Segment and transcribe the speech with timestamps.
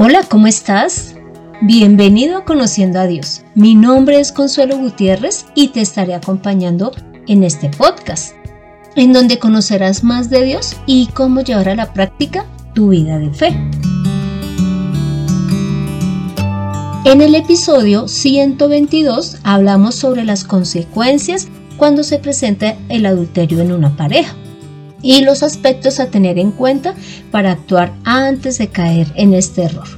[0.00, 1.16] Hola, ¿cómo estás?
[1.60, 3.42] Bienvenido a Conociendo a Dios.
[3.56, 6.92] Mi nombre es Consuelo Gutiérrez y te estaré acompañando
[7.26, 8.32] en este podcast,
[8.94, 13.30] en donde conocerás más de Dios y cómo llevar a la práctica tu vida de
[13.32, 13.48] fe.
[17.04, 23.96] En el episodio 122 hablamos sobre las consecuencias cuando se presenta el adulterio en una
[23.96, 24.36] pareja
[25.02, 26.94] y los aspectos a tener en cuenta
[27.30, 29.88] para actuar antes de caer en este error.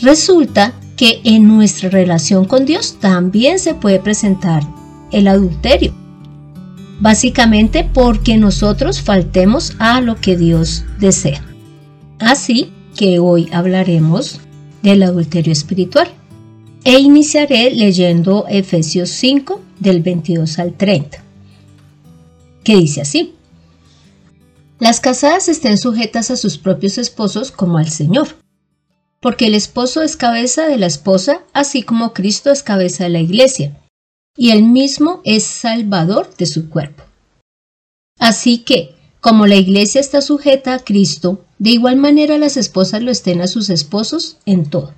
[0.00, 4.62] Resulta que en nuestra relación con Dios también se puede presentar
[5.10, 5.94] el adulterio,
[7.00, 11.42] básicamente porque nosotros faltemos a lo que Dios desea.
[12.18, 14.40] Así que hoy hablaremos
[14.82, 16.08] del adulterio espiritual
[16.84, 21.21] e iniciaré leyendo Efesios 5 del 22 al 30
[22.64, 23.34] que dice así.
[24.78, 28.36] Las casadas estén sujetas a sus propios esposos como al Señor,
[29.20, 33.20] porque el esposo es cabeza de la esposa, así como Cristo es cabeza de la
[33.20, 33.78] iglesia,
[34.36, 37.04] y él mismo es salvador de su cuerpo.
[38.18, 43.12] Así que, como la iglesia está sujeta a Cristo, de igual manera las esposas lo
[43.12, 44.94] estén a sus esposos en todo.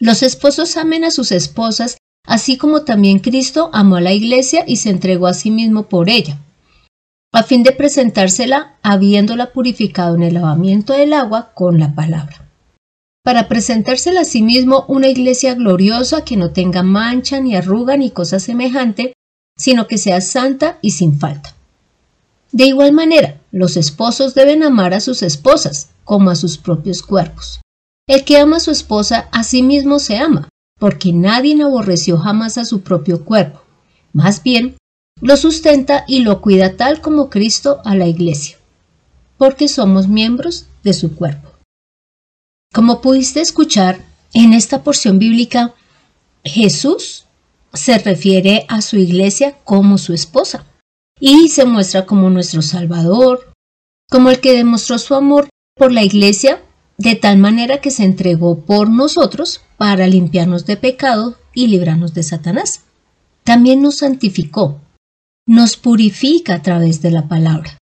[0.00, 4.76] Los esposos amen a sus esposas así como también Cristo amó a la iglesia y
[4.76, 6.38] se entregó a sí mismo por ella,
[7.32, 12.48] a fin de presentársela habiéndola purificado en el lavamiento del agua con la palabra.
[13.22, 18.10] Para presentársela a sí mismo una iglesia gloriosa que no tenga mancha ni arruga ni
[18.10, 19.12] cosa semejante,
[19.56, 21.54] sino que sea santa y sin falta.
[22.50, 27.60] De igual manera, los esposos deben amar a sus esposas como a sus propios cuerpos.
[28.08, 30.48] El que ama a su esposa a sí mismo se ama,
[30.80, 33.60] porque nadie aborreció jamás a su propio cuerpo.
[34.12, 34.76] Más bien,
[35.20, 38.56] lo sustenta y lo cuida tal como Cristo a la iglesia,
[39.36, 41.50] porque somos miembros de su cuerpo.
[42.72, 45.74] Como pudiste escuchar, en esta porción bíblica,
[46.44, 47.26] Jesús
[47.74, 50.64] se refiere a su iglesia como su esposa
[51.20, 53.52] y se muestra como nuestro Salvador,
[54.08, 56.62] como el que demostró su amor por la iglesia
[57.00, 62.22] de tal manera que se entregó por nosotros para limpiarnos de pecado y librarnos de
[62.22, 62.82] Satanás.
[63.42, 64.78] También nos santificó,
[65.46, 67.78] nos purifica a través de la palabra,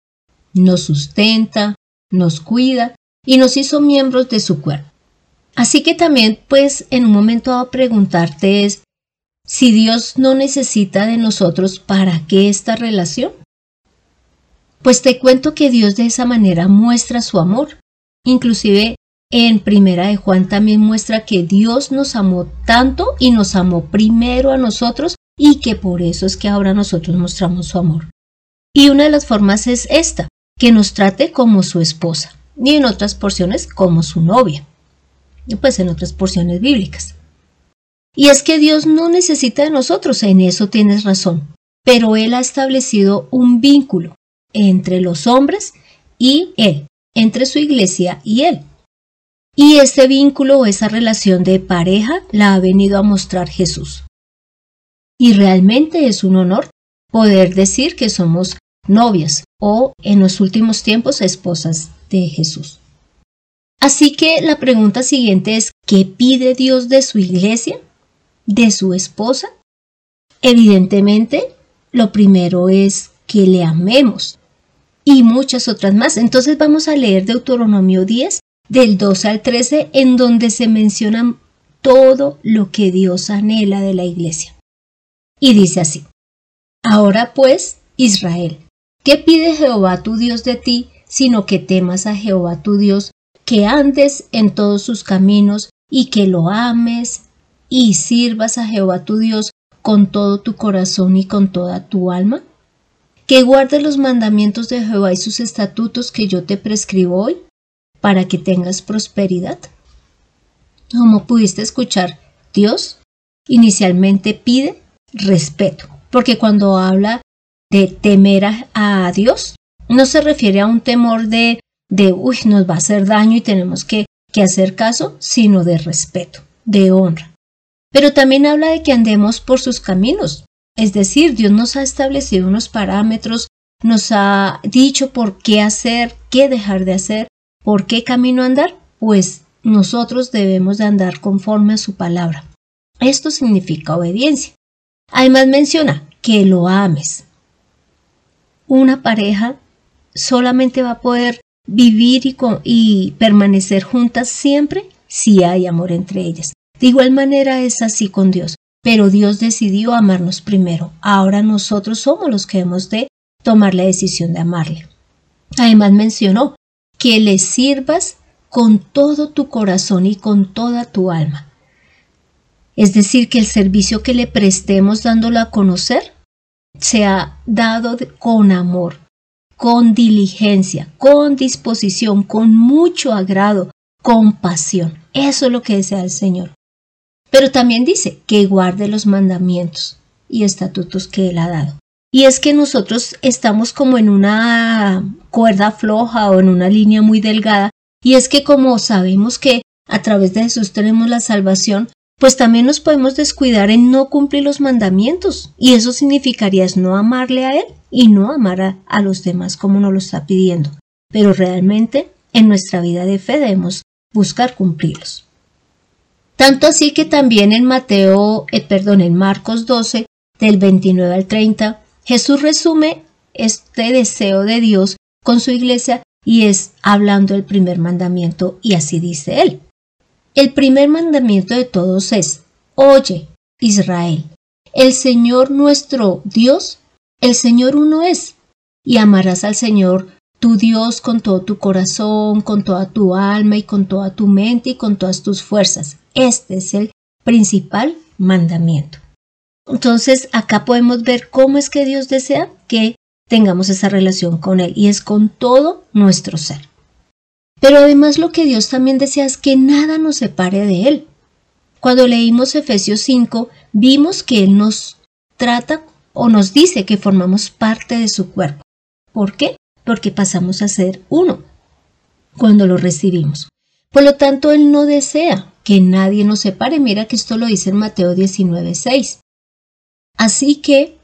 [0.55, 1.75] nos sustenta,
[2.13, 2.95] nos cuida
[3.27, 4.89] y nos hizo miembros de su cuerpo.
[5.57, 8.85] Así que también, pues, en un momento a preguntarte es,
[9.45, 13.33] si Dios no necesita de nosotros, ¿para qué esta relación?
[14.81, 17.81] Pues te cuento que Dios de esa manera muestra su amor.
[18.25, 18.95] Inclusive
[19.31, 24.51] en Primera de Juan también muestra que Dios nos amó tanto y nos amó primero
[24.51, 28.11] a nosotros y que por eso es que ahora nosotros mostramos su amor.
[28.75, 30.29] Y una de las formas es esta,
[30.59, 34.67] que nos trate como su esposa y en otras porciones como su novia,
[35.47, 37.15] y pues en otras porciones bíblicas.
[38.17, 42.41] Y es que Dios no necesita de nosotros, en eso tienes razón, pero Él ha
[42.41, 44.17] establecido un vínculo
[44.53, 45.75] entre los hombres
[46.19, 48.63] y Él, entre su iglesia y Él.
[49.61, 54.05] Y ese vínculo o esa relación de pareja la ha venido a mostrar Jesús.
[55.19, 56.71] Y realmente es un honor
[57.11, 62.79] poder decir que somos novias o en los últimos tiempos esposas de Jesús.
[63.81, 67.81] Así que la pregunta siguiente es, ¿qué pide Dios de su iglesia?
[68.47, 69.49] ¿De su esposa?
[70.41, 71.53] Evidentemente,
[71.91, 74.39] lo primero es que le amemos
[75.03, 76.17] y muchas otras más.
[76.17, 81.37] Entonces vamos a leer Deuteronomio 10 del 2 al 13, en donde se menciona
[81.81, 84.55] todo lo que Dios anhela de la iglesia.
[85.41, 86.05] Y dice así,
[86.85, 88.59] Ahora pues, Israel,
[89.05, 93.11] ¿qué pide Jehová tu Dios de ti, sino que temas a Jehová tu Dios,
[93.45, 97.23] que andes en todos sus caminos y que lo ames
[97.69, 99.51] y sirvas a Jehová tu Dios
[99.83, 102.43] con todo tu corazón y con toda tu alma?
[103.27, 107.37] Que guardes los mandamientos de Jehová y sus estatutos que yo te prescribo hoy
[108.01, 109.59] para que tengas prosperidad.
[110.91, 112.19] Como pudiste escuchar,
[112.55, 112.99] Dios
[113.49, 117.21] inicialmente pide respeto, porque cuando habla
[117.71, 119.57] de temer a, Dios,
[119.89, 121.61] no se refiere a un temor de,
[121.91, 125.79] de, uy, nos va a hacer daño y tenemos que, que hacer caso, sino de
[125.79, 127.33] respeto, de honra.
[127.91, 130.45] Pero también habla de que andemos por sus caminos,
[130.77, 133.49] es decir, Dios nos ha establecido unos parámetros,
[133.83, 137.29] nos ha dicho por qué hacer, qué dejar de hacer,
[137.63, 138.77] ¿Por qué camino andar?
[138.99, 142.45] Pues nosotros debemos de andar conforme a su palabra.
[143.01, 144.55] Esto significa obediencia.
[145.13, 147.25] Además menciona que lo ames.
[148.67, 149.57] Una pareja
[150.15, 156.53] solamente va a poder vivir y, y permanecer juntas siempre si hay amor entre ellas.
[156.81, 160.93] De igual manera es así con Dios, pero Dios decidió amarnos primero.
[161.01, 163.09] Ahora nosotros somos los que hemos de
[163.43, 164.89] tomar la decisión de amarle.
[165.57, 166.55] Además mencionó
[166.99, 168.19] que le sirvas
[168.49, 171.47] con todo tu corazón y con toda tu alma.
[172.77, 176.15] Es decir, que el servicio que le prestemos dándolo a conocer
[176.79, 178.99] sea dado con amor,
[179.57, 183.71] con diligencia, con disposición, con mucho agrado,
[184.03, 184.99] con pasión.
[185.13, 186.53] Eso es lo que desea el Señor.
[187.31, 189.99] Pero también dice que guarde los mandamientos
[190.29, 191.79] y estatutos que Él ha dado.
[192.11, 197.21] Y es que nosotros estamos como en una cuerda floja o en una línea muy
[197.21, 197.71] delgada.
[198.03, 201.89] Y es que como sabemos que a través de Jesús tenemos la salvación,
[202.19, 205.53] pues también nos podemos descuidar en no cumplir los mandamientos.
[205.59, 209.79] Y eso significaría es no amarle a Él y no amar a, los demás como
[209.79, 210.71] nos lo está pidiendo.
[211.11, 213.83] Pero realmente en nuestra vida de fe debemos
[214.13, 215.27] buscar cumplirlos.
[216.37, 220.07] Tanto así que también en Mateo, eh, perdón, en Marcos 12,
[220.39, 226.73] del 29 al 30, Jesús resume este deseo de Dios con su iglesia y es
[226.81, 229.61] hablando el primer mandamiento y así dice él.
[230.35, 232.45] El primer mandamiento de todos es,
[232.77, 233.29] oye,
[233.61, 234.25] Israel,
[234.73, 236.79] el Señor nuestro Dios,
[237.21, 238.37] el Señor uno es,
[238.83, 240.09] y amarás al Señor
[240.41, 244.71] tu Dios con todo tu corazón, con toda tu alma y con toda tu mente
[244.71, 245.99] y con todas tus fuerzas.
[246.15, 246.91] Este es el
[247.23, 248.97] principal mandamiento.
[249.69, 252.97] Entonces acá podemos ver cómo es que Dios desea que
[253.29, 256.69] tengamos esa relación con Él y es con todo nuestro ser.
[257.61, 261.07] Pero además lo que Dios también desea es que nada nos separe de Él.
[261.81, 264.99] Cuando leímos Efesios 5, vimos que Él nos
[265.37, 265.83] trata
[266.13, 268.63] o nos dice que formamos parte de su cuerpo.
[269.13, 269.57] ¿Por qué?
[269.85, 271.43] Porque pasamos a ser uno
[272.37, 273.49] cuando lo recibimos.
[273.91, 276.81] Por lo tanto, Él no desea que nadie nos separe.
[276.81, 279.21] Mira que esto lo dice en Mateo 19:6.
[280.19, 280.99] Así que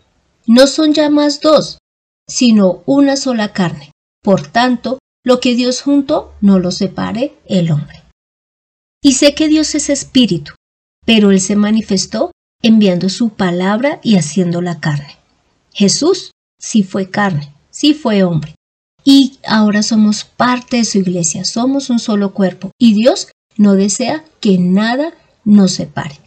[0.46, 1.78] no son ya más dos,
[2.28, 3.92] sino una sola carne.
[4.22, 8.02] Por tanto, lo que Dios juntó, no lo separe el hombre.
[9.02, 10.54] Y sé que Dios es espíritu,
[11.06, 12.32] pero Él se manifestó
[12.62, 15.16] enviando su palabra y haciendo la carne.
[15.72, 18.54] Jesús sí fue carne, sí fue hombre.
[19.04, 22.70] Y ahora somos parte de su iglesia, somos un solo cuerpo.
[22.78, 25.12] Y Dios no desea que nada
[25.44, 26.18] nos separe.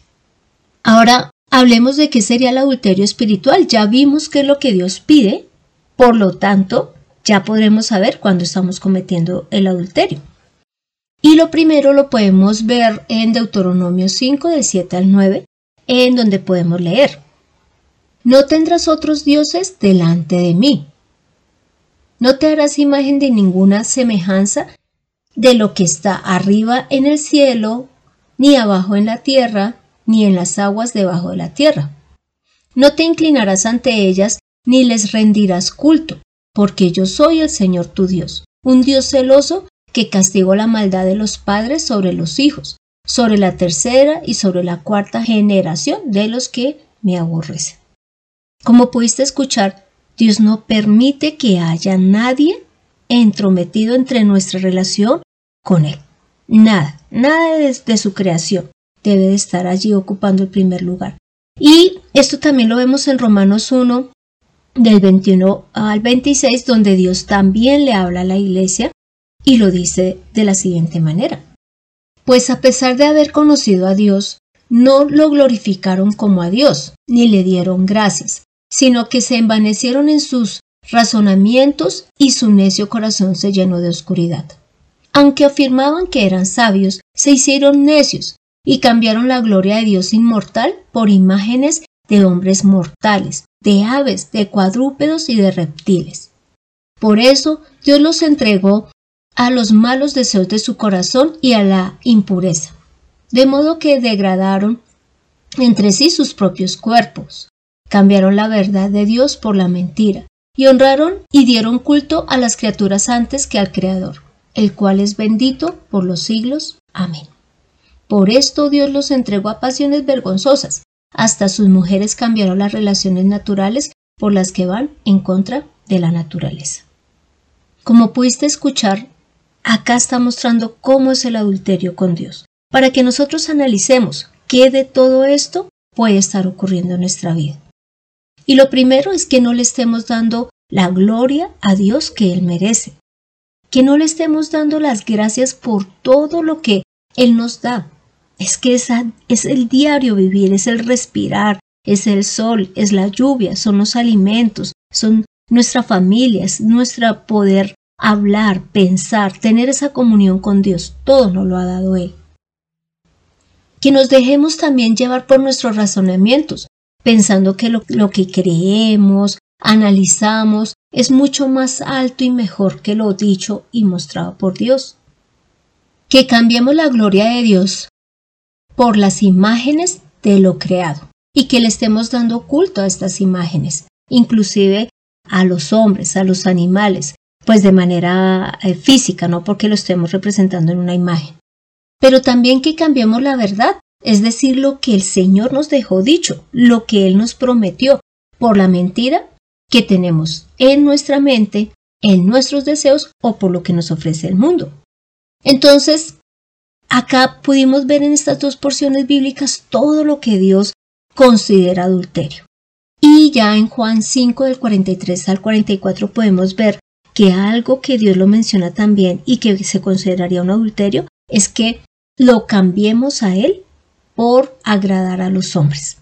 [0.84, 3.66] Ahora hablemos de qué sería el adulterio espiritual.
[3.66, 5.46] Ya vimos qué es lo que Dios pide,
[5.96, 10.20] por lo tanto, ya podremos saber cuándo estamos cometiendo el adulterio.
[11.20, 15.44] Y lo primero lo podemos ver en Deuteronomio 5, de 7 al 9,
[15.86, 17.20] en donde podemos leer.
[18.22, 20.86] No tendrás otros dioses delante de mí.
[22.20, 24.68] No te harás imagen de ninguna semejanza
[25.34, 27.88] de lo que está arriba en el cielo,
[28.36, 29.76] ni abajo en la tierra,
[30.08, 31.90] ni en las aguas debajo de la tierra.
[32.74, 36.18] No te inclinarás ante ellas, ni les rendirás culto,
[36.54, 41.14] porque yo soy el Señor tu Dios, un Dios celoso que castigó la maldad de
[41.14, 46.48] los padres sobre los hijos, sobre la tercera y sobre la cuarta generación de los
[46.48, 47.76] que me aborrecen.
[48.64, 52.64] Como pudiste escuchar, Dios no permite que haya nadie
[53.08, 55.22] entrometido entre nuestra relación
[55.62, 55.98] con Él.
[56.46, 58.70] Nada, nada de, su creación
[59.02, 61.18] debe de estar allí ocupando el primer lugar.
[61.58, 64.10] Y esto también lo vemos en Romanos 1,
[64.74, 68.92] del 21 al 26, donde Dios también le habla a la iglesia
[69.44, 71.40] y lo dice de la siguiente manera.
[72.24, 74.38] Pues a pesar de haber conocido a Dios,
[74.68, 80.20] no lo glorificaron como a Dios, ni le dieron gracias, sino que se envanecieron en
[80.20, 84.44] sus razonamientos y su necio corazón se llenó de oscuridad
[85.18, 88.36] aunque afirmaban que eran sabios, se hicieron necios
[88.68, 94.50] y cambiaron la gloria de Dios inmortal por imágenes de hombres mortales, de aves, de
[94.50, 96.32] cuadrúpedos y de reptiles.
[97.00, 98.90] Por eso Dios los entregó
[99.34, 102.74] a los malos deseos de su corazón y a la impureza,
[103.30, 104.82] de modo que degradaron
[105.56, 107.48] entre sí sus propios cuerpos,
[107.88, 112.58] cambiaron la verdad de Dios por la mentira, y honraron y dieron culto a las
[112.58, 116.78] criaturas antes que al Creador el cual es bendito por los siglos.
[116.92, 117.28] Amén.
[118.08, 120.82] Por esto Dios los entregó a pasiones vergonzosas.
[121.14, 126.10] Hasta sus mujeres cambiaron las relaciones naturales por las que van en contra de la
[126.10, 126.84] naturaleza.
[127.84, 129.06] Como pudiste escuchar,
[129.62, 134.84] acá está mostrando cómo es el adulterio con Dios, para que nosotros analicemos qué de
[134.84, 137.58] todo esto puede estar ocurriendo en nuestra vida.
[138.46, 142.42] Y lo primero es que no le estemos dando la gloria a Dios que Él
[142.42, 142.92] merece,
[143.70, 146.82] que no le estemos dando las gracias por todo lo que
[147.16, 147.90] Él nos da.
[148.38, 153.08] Es que esa, es el diario vivir, es el respirar, es el sol, es la
[153.08, 160.38] lluvia, son los alimentos, son nuestra familia, es nuestro poder hablar, pensar, tener esa comunión
[160.38, 160.96] con Dios.
[161.04, 162.14] Todo nos lo ha dado Él.
[163.80, 166.68] Que nos dejemos también llevar por nuestros razonamientos,
[167.02, 173.12] pensando que lo, lo que creemos, analizamos, es mucho más alto y mejor que lo
[173.14, 174.96] dicho y mostrado por Dios.
[176.08, 177.88] Que cambiemos la gloria de Dios
[178.78, 183.88] por las imágenes de lo creado y que le estemos dando culto a estas imágenes,
[184.08, 184.88] inclusive
[185.28, 190.12] a los hombres, a los animales, pues de manera eh, física, no porque lo estemos
[190.12, 191.34] representando en una imagen.
[191.98, 196.44] Pero también que cambiemos la verdad, es decir, lo que el Señor nos dejó dicho,
[196.52, 197.98] lo que Él nos prometió,
[198.38, 199.28] por la mentira
[199.68, 204.36] que tenemos en nuestra mente, en nuestros deseos o por lo que nos ofrece el
[204.36, 204.72] mundo.
[205.42, 206.17] Entonces,
[206.88, 210.72] acá pudimos ver en estas dos porciones bíblicas todo lo que Dios
[211.14, 212.44] considera adulterio.
[213.00, 216.80] Y ya en Juan 5 del 43 al 44 podemos ver
[217.14, 221.80] que algo que Dios lo menciona también y que se consideraría un adulterio es que
[222.16, 223.62] lo cambiemos a Él
[224.14, 225.98] por agradar a los hombres.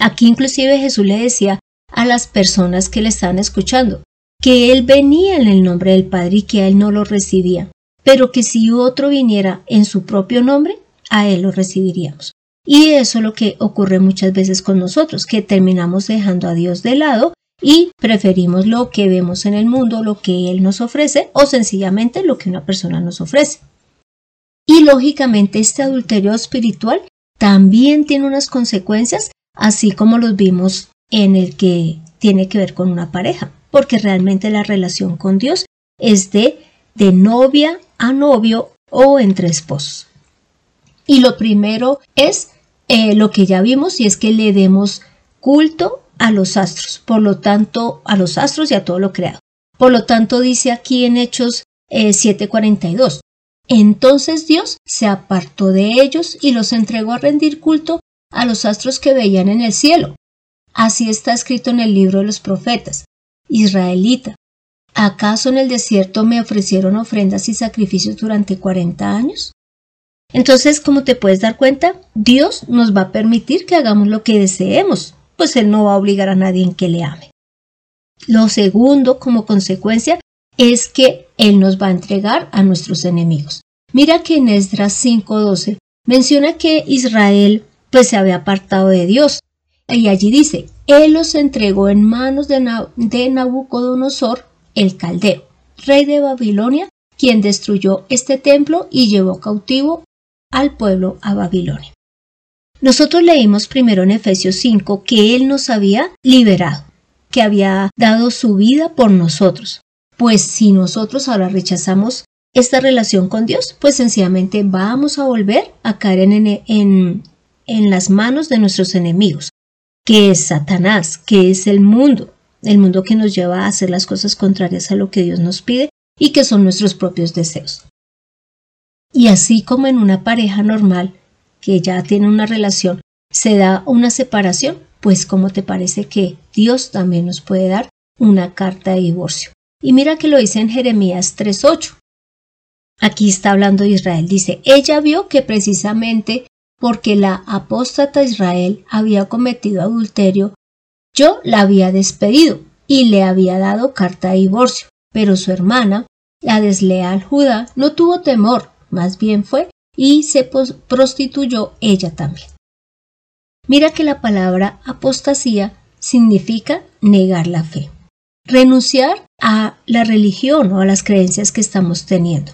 [0.00, 4.02] Aquí inclusive Jesús le decía a las personas que le estaban escuchando,
[4.40, 7.70] que él venía en el nombre del Padre y que a él no lo recibía,
[8.02, 10.78] pero que si otro viniera en su propio nombre,
[11.10, 12.32] a él lo recibiríamos.
[12.64, 16.82] Y eso es lo que ocurre muchas veces con nosotros, que terminamos dejando a Dios
[16.82, 21.30] de lado y preferimos lo que vemos en el mundo, lo que Él nos ofrece
[21.32, 23.60] o sencillamente lo que una persona nos ofrece.
[24.66, 27.02] Y lógicamente este adulterio espiritual
[27.38, 32.90] también tiene unas consecuencias, así como los vimos en el que tiene que ver con
[32.90, 35.66] una pareja, porque realmente la relación con Dios
[35.98, 36.60] es de,
[36.94, 40.06] de novia a novio o entre esposos.
[41.06, 42.50] Y lo primero es
[42.88, 45.02] eh, lo que ya vimos y es que le demos
[45.40, 49.40] culto a los astros, por lo tanto, a los astros y a todo lo creado.
[49.78, 53.20] Por lo tanto, dice aquí en Hechos 7:42, eh,
[53.68, 59.00] entonces Dios se apartó de ellos y los entregó a rendir culto a los astros
[59.00, 60.14] que veían en el cielo,
[60.74, 63.04] Así está escrito en el libro de los profetas.
[63.48, 64.34] Israelita,
[64.94, 69.52] ¿acaso en el desierto me ofrecieron ofrendas y sacrificios durante 40 años?
[70.32, 74.38] Entonces, como te puedes dar cuenta, Dios nos va a permitir que hagamos lo que
[74.38, 77.30] deseemos, pues Él no va a obligar a nadie en que le ame.
[78.26, 80.20] Lo segundo, como consecuencia,
[80.56, 83.62] es que Él nos va a entregar a nuestros enemigos.
[83.92, 89.40] Mira que en Esdras 5.12 menciona que Israel pues se había apartado de Dios
[89.88, 92.60] y allí dice, Él los entregó en manos de,
[93.30, 95.48] Nabucodonosor, el caldeo,
[95.86, 100.04] rey de Babilonia, quien destruyó este templo y llevó cautivo
[100.50, 101.92] al pueblo a Babilonia.
[102.80, 106.84] Nosotros leímos primero en Efesios 5 que Él nos había liberado,
[107.30, 109.80] que había dado su vida por nosotros.
[110.16, 115.98] Pues si nosotros ahora rechazamos esta relación con Dios, pues sencillamente vamos a volver a
[115.98, 117.22] caer en,
[117.66, 119.50] en las manos de nuestros enemigos,
[120.04, 124.06] que es Satanás, que es el mundo, el mundo que nos lleva a hacer las
[124.06, 125.88] cosas contrarias a lo que Dios nos pide
[126.18, 127.84] y que son nuestros propios deseos.
[129.12, 131.14] Y así como en una pareja normal,
[131.60, 133.00] que ya tiene una relación,
[133.30, 137.88] se da una separación, pues como te parece que Dios también nos puede dar
[138.18, 139.52] una carta de divorcio.
[139.82, 141.96] Y mira que lo dice en Jeremías 3.8.
[143.00, 144.28] Aquí está hablando de Israel.
[144.28, 146.46] Dice, ella vio que precisamente
[146.78, 150.54] porque la apóstata Israel había cometido adulterio,
[151.14, 156.06] yo la había despedido y le había dado carta de divorcio, pero su hermana,
[156.40, 162.48] la desleal Judá, no tuvo temor, más bien fue y se prostituyó ella también.
[163.68, 167.90] Mira que la palabra apostasía significa negar la fe,
[168.44, 172.52] renunciar a la religión o a las creencias que estamos teniendo.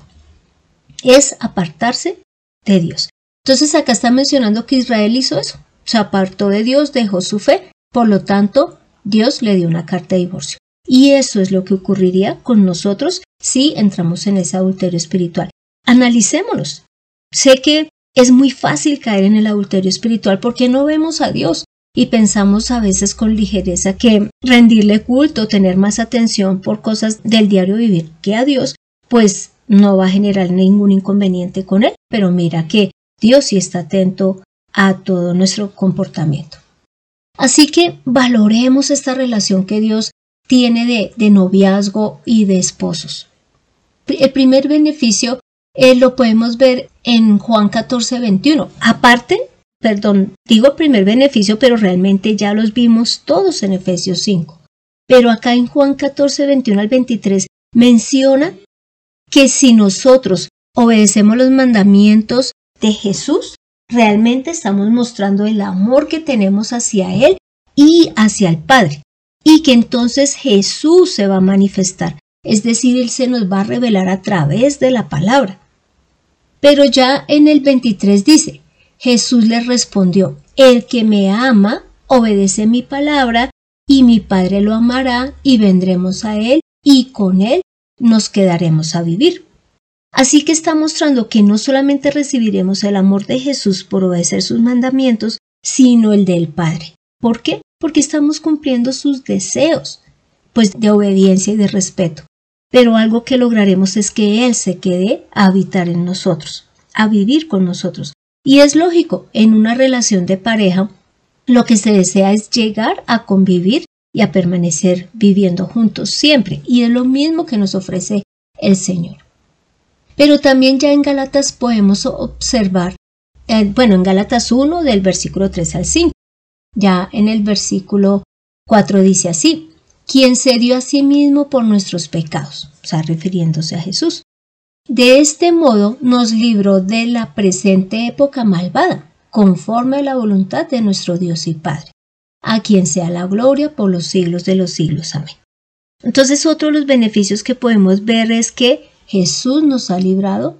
[1.02, 2.22] Es apartarse
[2.64, 3.08] de Dios.
[3.44, 7.70] Entonces acá está mencionando que Israel hizo eso, se apartó de Dios, dejó su fe,
[7.92, 10.58] por lo tanto Dios le dio una carta de divorcio.
[10.86, 15.50] Y eso es lo que ocurriría con nosotros si entramos en ese adulterio espiritual.
[15.86, 16.84] Analicémonos.
[17.32, 21.64] Sé que es muy fácil caer en el adulterio espiritual porque no vemos a Dios
[21.94, 27.48] y pensamos a veces con ligereza que rendirle culto, tener más atención por cosas del
[27.48, 28.76] diario vivir que a Dios,
[29.08, 31.94] pues no va a generar ningún inconveniente con él.
[32.08, 32.90] Pero mira que
[33.20, 34.42] Dios sí está atento
[34.72, 36.58] a todo nuestro comportamiento.
[37.38, 40.10] Así que valoremos esta relación que Dios
[40.46, 43.28] tiene de, de noviazgo y de esposos.
[44.06, 45.38] El primer beneficio
[45.74, 48.68] eh, lo podemos ver en Juan 14, 21.
[48.80, 49.38] Aparte,
[49.80, 54.58] perdón, digo primer beneficio, pero realmente ya los vimos todos en Efesios 5.
[55.06, 58.54] Pero acá en Juan 14, 21 al 23 menciona
[59.30, 63.54] que si nosotros obedecemos los mandamientos de Jesús,
[63.88, 67.38] realmente estamos mostrando el amor que tenemos hacia Él
[67.74, 69.02] y hacia el Padre.
[69.44, 72.18] Y que entonces Jesús se va a manifestar.
[72.44, 75.58] Es decir, Él se nos va a revelar a través de la palabra.
[76.60, 78.60] Pero ya en el 23 dice,
[78.98, 83.50] Jesús le respondió, el que me ama, obedece mi palabra,
[83.86, 87.62] y mi Padre lo amará, y vendremos a Él, y con Él
[87.98, 89.47] nos quedaremos a vivir.
[90.18, 94.58] Así que está mostrando que no solamente recibiremos el amor de Jesús por obedecer sus
[94.58, 96.96] mandamientos, sino el del Padre.
[97.20, 97.62] ¿Por qué?
[97.78, 100.00] Porque estamos cumpliendo sus deseos,
[100.52, 102.24] pues de obediencia y de respeto.
[102.68, 107.46] Pero algo que lograremos es que Él se quede a habitar en nosotros, a vivir
[107.46, 108.12] con nosotros.
[108.44, 110.90] Y es lógico, en una relación de pareja,
[111.46, 116.60] lo que se desea es llegar a convivir y a permanecer viviendo juntos siempre.
[116.66, 118.24] Y es lo mismo que nos ofrece
[118.60, 119.27] el Señor.
[120.18, 122.96] Pero también ya en Galatas podemos observar,
[123.46, 126.12] eh, bueno, en Galatas 1 del versículo 3 al 5,
[126.74, 128.24] ya en el versículo
[128.66, 129.70] 4 dice así,
[130.06, 134.24] quien se dio a sí mismo por nuestros pecados, o sea, refiriéndose a Jesús.
[134.88, 140.80] De este modo nos libró de la presente época malvada, conforme a la voluntad de
[140.80, 141.92] nuestro Dios y Padre,
[142.42, 145.14] a quien sea la gloria por los siglos de los siglos.
[145.14, 145.36] Amén.
[146.02, 150.58] Entonces otro de los beneficios que podemos ver es que Jesús nos ha librado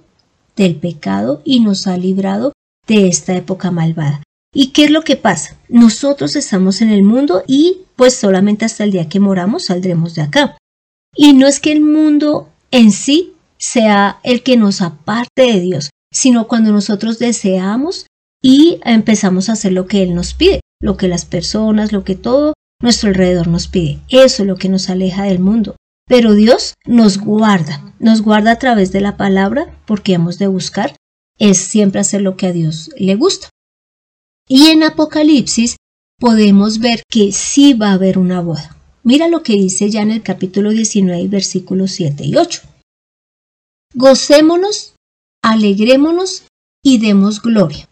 [0.55, 2.51] del pecado y nos ha librado
[2.87, 4.23] de esta época malvada.
[4.53, 5.55] ¿Y qué es lo que pasa?
[5.69, 10.23] Nosotros estamos en el mundo y pues solamente hasta el día que moramos saldremos de
[10.23, 10.57] acá.
[11.15, 15.91] Y no es que el mundo en sí sea el que nos aparte de Dios,
[16.11, 18.07] sino cuando nosotros deseamos
[18.41, 22.15] y empezamos a hacer lo que Él nos pide, lo que las personas, lo que
[22.15, 23.99] todo nuestro alrededor nos pide.
[24.09, 25.75] Eso es lo que nos aleja del mundo.
[26.09, 30.95] Pero Dios nos guarda, nos guarda a través de la palabra porque hemos de buscar
[31.37, 33.49] es siempre hacer lo que a Dios le gusta.
[34.47, 35.75] Y en Apocalipsis
[36.19, 38.75] podemos ver que sí va a haber una boda.
[39.03, 42.61] Mira lo que dice ya en el capítulo 19, versículos 7 y 8.
[43.93, 44.95] Gocémonos,
[45.43, 46.43] alegrémonos
[46.83, 47.87] y demos gloria,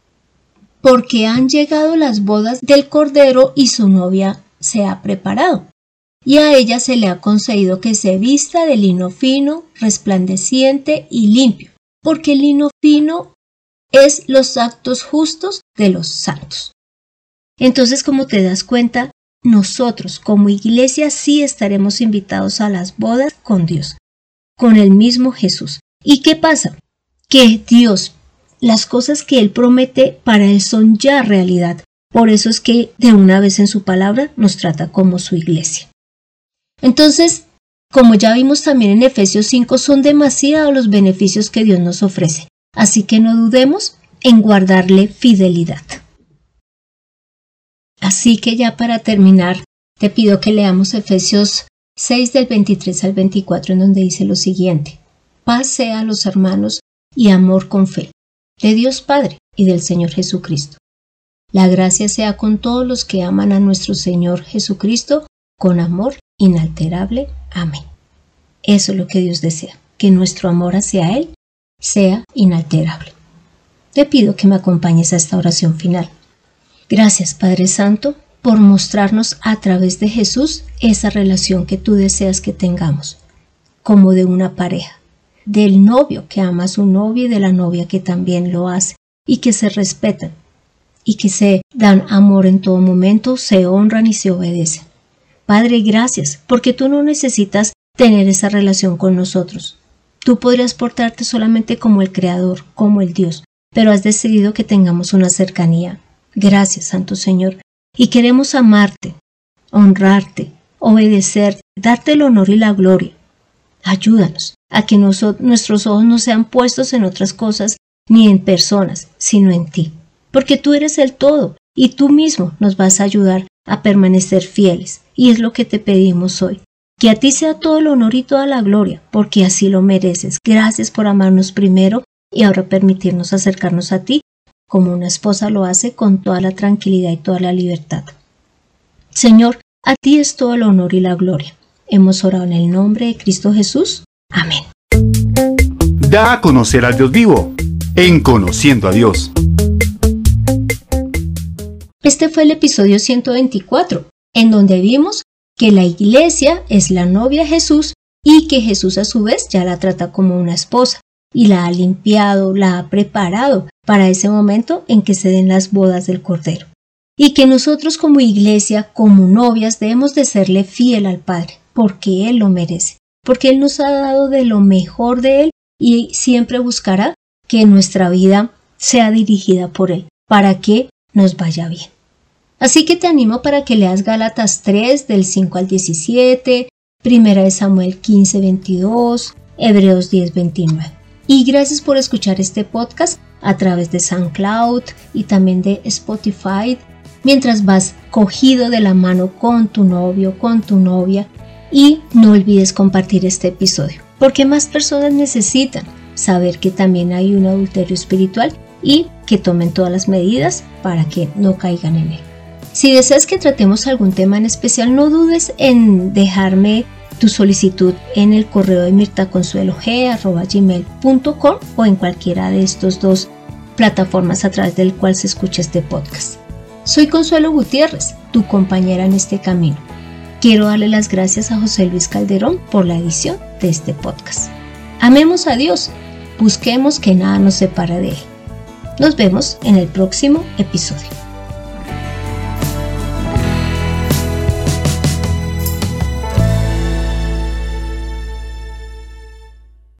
[0.81, 5.67] porque han llegado las bodas del Cordero y su novia se ha preparado.
[6.27, 11.27] Y a ella se le ha concedido que se vista de lino fino, resplandeciente y
[11.27, 11.71] limpio,
[12.03, 13.33] porque el lino fino
[13.93, 16.73] es los actos justos de los santos.
[17.57, 19.09] Entonces, como te das cuenta,
[19.41, 23.95] nosotros como iglesia sí estaremos invitados a las bodas con Dios,
[24.57, 25.79] con el mismo Jesús.
[26.03, 26.77] ¿Y qué pasa?
[27.29, 28.11] Que Dios,
[28.59, 31.81] las cosas que Él promete para Él son ya realidad.
[32.09, 35.87] Por eso es que de una vez en su palabra nos trata como su iglesia.
[36.81, 37.45] Entonces,
[37.91, 42.47] como ya vimos también en Efesios 5, son demasiados los beneficios que Dios nos ofrece
[42.77, 45.81] así que no dudemos en guardarle fidelidad.
[47.99, 49.63] Así que ya para terminar,
[49.99, 54.99] te pido que leamos Efesios 6 del 23 al 24 en donde dice lo siguiente,
[55.43, 56.79] paz sea a los hermanos
[57.15, 58.11] y amor con fe,
[58.61, 60.77] de Dios Padre y del Señor Jesucristo.
[61.51, 65.25] La gracia sea con todos los que aman a nuestro Señor Jesucristo
[65.57, 67.27] con amor inalterable.
[67.51, 67.83] Amén.
[68.63, 71.33] Eso es lo que Dios desea, que nuestro amor hacia Él
[71.79, 73.13] sea inalterable.
[73.93, 76.09] Te pido que me acompañes a esta oración final.
[76.89, 82.53] Gracias, Padre Santo, por mostrarnos a través de Jesús esa relación que tú deseas que
[82.53, 83.17] tengamos,
[83.83, 84.99] como de una pareja,
[85.45, 88.95] del novio que ama a su novia y de la novia que también lo hace,
[89.25, 90.31] y que se respetan,
[91.03, 94.83] y que se dan amor en todo momento, se honran y se obedecen.
[95.47, 99.79] Padre, gracias, porque tú no necesitas tener esa relación con nosotros.
[100.19, 105.13] Tú podrías portarte solamente como el Creador, como el Dios, pero has decidido que tengamos
[105.13, 106.01] una cercanía.
[106.35, 107.61] Gracias, Santo Señor,
[107.95, 109.15] y queremos amarte,
[109.71, 113.13] honrarte, obedecer, darte el honor y la gloria.
[113.85, 117.77] Ayúdanos a que nuestros ojos no sean puestos en otras cosas
[118.09, 119.93] ni en personas, sino en ti,
[120.31, 125.01] porque tú eres el todo y tú mismo nos vas a ayudar a permanecer fieles,
[125.17, 126.61] y es lo que te pedimos hoy.
[126.99, 130.37] Que a ti sea todo el honor y toda la gloria, porque así lo mereces.
[130.43, 134.21] Gracias por amarnos primero y ahora permitirnos acercarnos a ti,
[134.69, 138.03] como una esposa lo hace con toda la tranquilidad y toda la libertad.
[139.09, 141.55] Señor, a ti es todo el honor y la gloria.
[141.87, 144.03] Hemos orado en el nombre de Cristo Jesús.
[144.31, 144.63] Amén.
[146.09, 147.53] Da a conocer al Dios vivo
[147.95, 149.31] en Conociendo a Dios.
[152.03, 155.23] Este fue el episodio 124, en donde vimos
[155.57, 159.63] que la iglesia es la novia de Jesús y que Jesús a su vez ya
[159.63, 160.99] la trata como una esposa
[161.33, 165.71] y la ha limpiado, la ha preparado para ese momento en que se den las
[165.71, 166.67] bodas del Cordero.
[167.17, 172.37] Y que nosotros como iglesia, como novias, debemos de serle fiel al Padre, porque Él
[172.37, 177.15] lo merece, porque Él nos ha dado de lo mejor de Él y siempre buscará
[177.47, 181.96] que nuestra vida sea dirigida por Él, para que nos vaya bien.
[182.59, 186.69] Así que te animo para que leas Gálatas 3 del 5 al 17,
[187.03, 190.91] Primera de Samuel 15, 22, Hebreos 10, 29.
[191.27, 196.77] Y gracias por escuchar este podcast a través de SoundCloud y también de Spotify
[197.23, 201.27] mientras vas cogido de la mano con tu novio, con tu novia
[201.71, 207.45] y no olvides compartir este episodio porque más personas necesitan saber que también hay un
[207.45, 212.19] adulterio espiritual y que tomen todas las medidas para que no caigan en él.
[212.77, 216.85] Si deseas que tratemos algún tema en especial, no dudes en dejarme
[217.17, 223.29] tu solicitud en el correo de mirtaconsuelog.com o en cualquiera de estos dos
[223.77, 226.35] plataformas a través del cual se escucha este podcast.
[226.83, 229.77] Soy Consuelo Gutiérrez, tu compañera en este camino.
[230.39, 234.51] Quiero darle las gracias a José Luis Calderón por la edición de este podcast.
[235.01, 235.89] Amemos a Dios,
[236.37, 238.17] busquemos que nada nos separe de Él.
[238.99, 241.26] Nos vemos en el próximo episodio.